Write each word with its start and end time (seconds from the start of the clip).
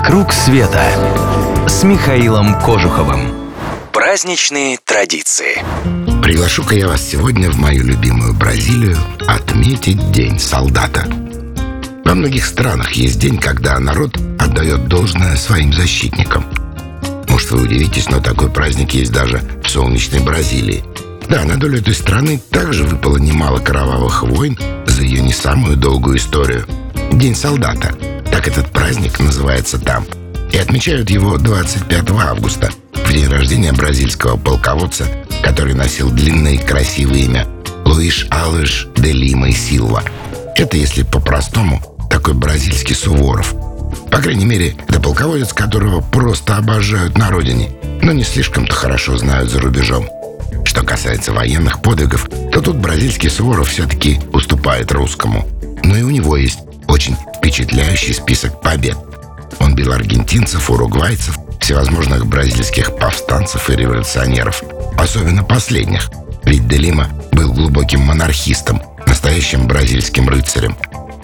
«Вокруг 0.00 0.32
света» 0.32 0.80
с 1.66 1.82
Михаилом 1.82 2.54
Кожуховым. 2.60 3.50
Праздничные 3.92 4.78
традиции. 4.84 5.58
Приглашу-ка 6.22 6.76
я 6.76 6.86
вас 6.86 7.02
сегодня 7.02 7.50
в 7.50 7.58
мою 7.58 7.82
любимую 7.82 8.32
Бразилию 8.32 8.96
отметить 9.26 10.12
День 10.12 10.38
солдата. 10.38 11.04
Во 12.04 12.14
многих 12.14 12.46
странах 12.46 12.92
есть 12.92 13.18
день, 13.18 13.38
когда 13.38 13.76
народ 13.80 14.16
отдает 14.38 14.86
должное 14.86 15.34
своим 15.34 15.72
защитникам. 15.72 16.44
Может, 17.28 17.50
вы 17.50 17.62
удивитесь, 17.62 18.08
но 18.08 18.20
такой 18.20 18.50
праздник 18.50 18.94
есть 18.94 19.10
даже 19.10 19.42
в 19.64 19.68
солнечной 19.68 20.20
Бразилии. 20.20 20.84
Да, 21.28 21.42
на 21.44 21.56
долю 21.56 21.80
этой 21.80 21.94
страны 21.94 22.40
также 22.50 22.84
выпало 22.84 23.16
немало 23.16 23.58
кровавых 23.58 24.22
войн 24.22 24.56
за 24.86 25.02
ее 25.02 25.22
не 25.22 25.32
самую 25.32 25.76
долгую 25.76 26.18
историю. 26.18 26.66
День 27.12 27.34
солдата. 27.34 27.92
Так 28.38 28.46
этот 28.46 28.70
праздник 28.70 29.18
называется 29.18 29.80
там. 29.80 30.06
И 30.52 30.58
отмечают 30.58 31.10
его 31.10 31.38
25 31.38 32.10
августа, 32.12 32.70
в 32.94 33.12
день 33.12 33.26
рождения 33.26 33.72
бразильского 33.72 34.36
полководца, 34.36 35.08
который 35.42 35.74
носил 35.74 36.08
длинное 36.12 36.52
и 36.52 36.56
красивое 36.58 37.18
имя 37.18 37.48
Луиш 37.84 38.28
Алыш 38.30 38.86
де 38.94 39.10
Лима 39.10 39.48
и 39.48 39.52
Силва. 39.52 40.04
Это, 40.54 40.76
если 40.76 41.02
по-простому, 41.02 41.82
такой 42.08 42.34
бразильский 42.34 42.94
Суворов. 42.94 43.56
По 44.08 44.18
крайней 44.18 44.46
мере, 44.46 44.76
это 44.86 45.00
полководец, 45.00 45.52
которого 45.52 46.00
просто 46.00 46.58
обожают 46.58 47.18
на 47.18 47.30
родине, 47.30 47.70
но 48.02 48.12
не 48.12 48.22
слишком-то 48.22 48.72
хорошо 48.72 49.18
знают 49.18 49.50
за 49.50 49.58
рубежом. 49.58 50.08
Что 50.64 50.84
касается 50.84 51.32
военных 51.32 51.82
подвигов, 51.82 52.28
то 52.52 52.60
тут 52.60 52.76
бразильский 52.76 53.30
Суворов 53.30 53.68
все-таки 53.68 54.20
уступает 54.32 54.92
русскому. 54.92 55.48
Но 55.82 55.96
и 55.96 56.02
у 56.02 56.10
него 56.10 56.36
есть 56.36 56.60
очень 56.86 57.16
впечатляющий 57.38 58.14
список 58.14 58.60
побед. 58.60 58.96
Он 59.58 59.74
бил 59.74 59.92
аргентинцев, 59.92 60.70
уругвайцев, 60.70 61.38
всевозможных 61.60 62.26
бразильских 62.26 62.96
повстанцев 62.96 63.70
и 63.70 63.76
революционеров. 63.76 64.62
Особенно 64.96 65.42
последних. 65.42 66.10
Ведь 66.44 66.68
Делима 66.68 67.08
был 67.32 67.52
глубоким 67.52 68.00
монархистом, 68.00 68.82
настоящим 69.06 69.66
бразильским 69.66 70.28
рыцарем. 70.28 70.76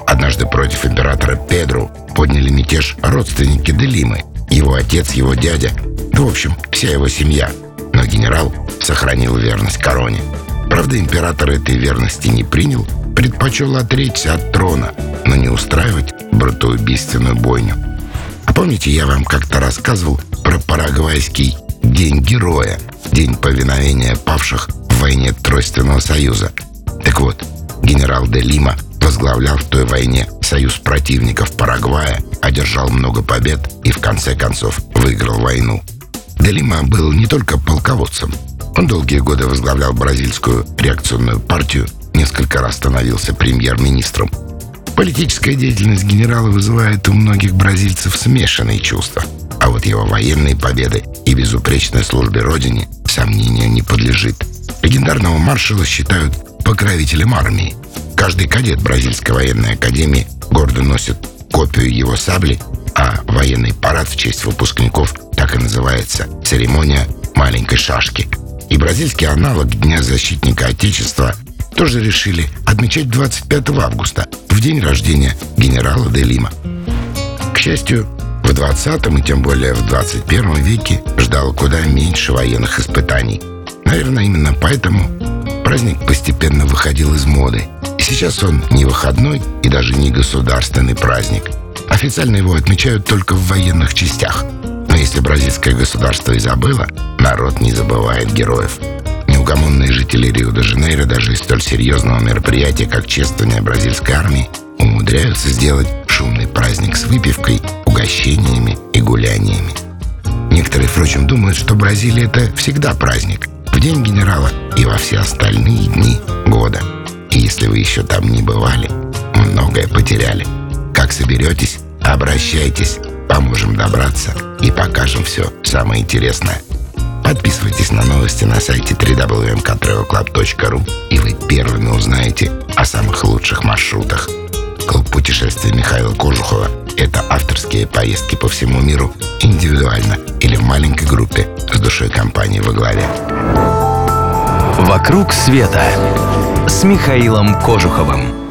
Однажды 0.06 0.46
против 0.46 0.84
императора 0.84 1.36
Педру 1.36 1.90
подняли 2.14 2.50
мятеж 2.50 2.96
родственники 3.02 3.70
Делимы. 3.70 4.22
Его 4.50 4.74
отец, 4.74 5.12
его 5.12 5.34
дядя, 5.34 5.70
да, 6.12 6.22
в 6.22 6.28
общем, 6.28 6.54
вся 6.70 6.90
его 6.90 7.08
семья. 7.08 7.50
Но 7.92 8.04
генерал 8.04 8.54
сохранил 8.80 9.36
верность 9.36 9.78
короне. 9.78 10.20
Правда, 10.68 10.98
император 10.98 11.50
этой 11.50 11.76
верности 11.76 12.28
не 12.28 12.44
принял, 12.44 12.86
предпочел 13.16 13.76
отречься 13.76 14.34
от 14.34 14.52
трона, 14.52 14.92
но 15.34 15.40
не 15.40 15.48
устраивать 15.48 16.14
братоубийственную 16.32 17.34
бойню. 17.34 17.74
А 18.46 18.52
помните, 18.52 18.90
я 18.90 19.04
вам 19.04 19.24
как-то 19.24 19.58
рассказывал 19.58 20.20
про 20.44 20.60
парагвайский 20.60 21.56
День 21.82 22.20
Героя, 22.20 22.78
День 23.10 23.34
повиновения 23.34 24.16
павших 24.16 24.68
в 24.68 25.00
войне 25.00 25.32
Тройственного 25.32 25.98
Союза? 25.98 26.52
Так 27.04 27.20
вот, 27.20 27.44
генерал 27.82 28.28
де 28.28 28.40
Лима 28.40 28.76
возглавлял 29.00 29.56
в 29.56 29.64
той 29.64 29.84
войне 29.84 30.28
союз 30.40 30.74
противников 30.74 31.52
Парагвая, 31.56 32.22
одержал 32.40 32.88
много 32.88 33.22
побед 33.22 33.60
и 33.82 33.90
в 33.90 33.98
конце 33.98 34.36
концов 34.36 34.80
выиграл 34.94 35.40
войну. 35.40 35.82
Делима 36.38 36.84
был 36.84 37.12
не 37.12 37.26
только 37.26 37.58
полководцем. 37.58 38.32
Он 38.76 38.86
долгие 38.86 39.18
годы 39.18 39.46
возглавлял 39.46 39.92
бразильскую 39.92 40.64
реакционную 40.78 41.40
партию, 41.40 41.86
несколько 42.12 42.60
раз 42.60 42.76
становился 42.76 43.34
премьер-министром. 43.34 44.30
Политическая 45.04 45.54
деятельность 45.54 46.04
генерала 46.04 46.48
вызывает 46.48 47.06
у 47.10 47.12
многих 47.12 47.54
бразильцев 47.54 48.16
смешанные 48.16 48.78
чувства. 48.78 49.22
А 49.60 49.68
вот 49.68 49.84
его 49.84 50.06
военные 50.06 50.56
победы 50.56 51.04
и 51.26 51.34
безупречной 51.34 52.02
службе 52.02 52.40
Родине 52.40 52.88
сомнению 53.06 53.70
не 53.70 53.82
подлежит. 53.82 54.34
Легендарного 54.80 55.36
маршала 55.36 55.84
считают 55.84 56.32
покровителем 56.64 57.34
армии. 57.34 57.76
Каждый 58.16 58.48
кадет 58.48 58.80
Бразильской 58.80 59.34
военной 59.34 59.74
академии 59.74 60.26
гордо 60.50 60.82
носит 60.82 61.18
копию 61.52 61.94
его 61.94 62.16
сабли, 62.16 62.58
а 62.94 63.20
военный 63.26 63.74
парад 63.74 64.08
в 64.08 64.16
честь 64.16 64.46
выпускников 64.46 65.12
так 65.36 65.54
и 65.54 65.58
называется 65.58 66.28
«Церемония 66.46 67.06
маленькой 67.34 67.76
шашки». 67.76 68.26
И 68.70 68.78
бразильский 68.78 69.26
аналог 69.26 69.68
Дня 69.68 70.02
защитника 70.02 70.68
Отечества 70.68 71.34
тоже 71.74 72.02
решили 72.02 72.48
отмечать 72.66 73.08
25 73.08 73.70
августа, 73.70 74.26
в 74.48 74.60
день 74.60 74.80
рождения 74.80 75.36
генерала 75.56 76.10
де 76.10 76.22
Лима. 76.22 76.50
К 77.52 77.58
счастью, 77.58 78.06
в 78.44 78.52
20 78.52 79.06
и 79.18 79.22
тем 79.22 79.42
более 79.42 79.74
в 79.74 79.86
21 79.86 80.54
веке 80.62 81.02
ждало 81.18 81.52
куда 81.52 81.80
меньше 81.82 82.32
военных 82.32 82.78
испытаний. 82.78 83.40
Наверное, 83.84 84.24
именно 84.24 84.54
поэтому 84.60 85.08
праздник 85.64 85.98
постепенно 86.06 86.66
выходил 86.66 87.14
из 87.14 87.26
моды. 87.26 87.64
И 87.98 88.02
сейчас 88.02 88.42
он 88.42 88.62
не 88.70 88.84
выходной 88.84 89.42
и 89.62 89.68
даже 89.68 89.94
не 89.94 90.10
государственный 90.10 90.94
праздник. 90.94 91.50
Официально 91.88 92.36
его 92.36 92.54
отмечают 92.54 93.06
только 93.06 93.34
в 93.34 93.46
военных 93.48 93.94
частях– 93.94 94.44
но 94.94 95.00
если 95.00 95.18
бразильское 95.18 95.74
государство 95.74 96.30
и 96.30 96.38
забыло, 96.38 96.86
народ 97.18 97.60
не 97.60 97.72
забывает 97.72 98.32
героев. 98.32 98.78
Неугомонные 99.44 99.92
жители 99.92 100.28
Рио-де-Жанейро 100.28 101.04
даже 101.04 101.34
из 101.34 101.40
столь 101.40 101.60
серьезного 101.60 102.18
мероприятия, 102.18 102.86
как 102.86 103.06
чествование 103.06 103.60
бразильской 103.60 104.14
армии, 104.14 104.48
умудряются 104.78 105.50
сделать 105.50 105.86
шумный 106.06 106.46
праздник 106.46 106.96
с 106.96 107.04
выпивкой, 107.04 107.60
угощениями 107.84 108.78
и 108.94 109.02
гуляниями. 109.02 109.74
Некоторые, 110.50 110.88
впрочем, 110.88 111.26
думают, 111.26 111.58
что 111.58 111.74
Бразилия— 111.74 112.24
это 112.34 112.56
всегда 112.56 112.94
праздник. 112.94 113.48
В 113.66 113.78
День 113.78 114.02
генерала 114.02 114.50
и 114.78 114.86
во 114.86 114.96
все 114.96 115.18
остальные 115.18 115.88
дни 115.88 116.18
года. 116.46 116.80
И 117.30 117.38
если 117.40 117.66
вы 117.66 117.76
еще 117.76 118.02
там 118.02 118.26
не 118.26 118.40
бывали, 118.40 118.90
многое 119.34 119.86
потеряли. 119.88 120.46
Как 120.94 121.12
соберетесь, 121.12 121.80
обращайтесь, 122.00 122.96
поможем 123.28 123.76
добраться— 123.76 124.34
и 124.64 124.70
покажем 124.70 125.24
все 125.24 125.52
самое 125.62 126.02
интересное. 126.02 126.62
Подписывайтесь 127.34 127.90
на 127.90 128.04
новости 128.04 128.44
на 128.44 128.60
сайте 128.60 128.94
www.mktravelclub.ru 128.94 130.88
и 131.10 131.18
вы 131.18 131.32
первыми 131.48 131.88
узнаете 131.88 132.52
о 132.76 132.84
самых 132.84 133.24
лучших 133.24 133.64
маршрутах. 133.64 134.28
Клуб 134.86 135.10
путешествий 135.10 135.72
Михаила 135.72 136.14
Кожухова– 136.14 136.70
это 136.96 137.24
авторские 137.28 137.88
поездки 137.88 138.36
по 138.36 138.48
всему 138.48 138.80
миру 138.80 139.12
индивидуально 139.40 140.16
или 140.38 140.54
в 140.54 140.62
маленькой 140.62 141.08
группе 141.08 141.48
с 141.72 141.80
душой 141.80 142.08
компании 142.08 142.60
во 142.60 142.72
главе. 142.72 143.04
«Вокруг 144.78 145.32
света» 145.32 145.82
с 146.68 146.84
Михаилом 146.84 147.60
Кожуховым. 147.60 148.43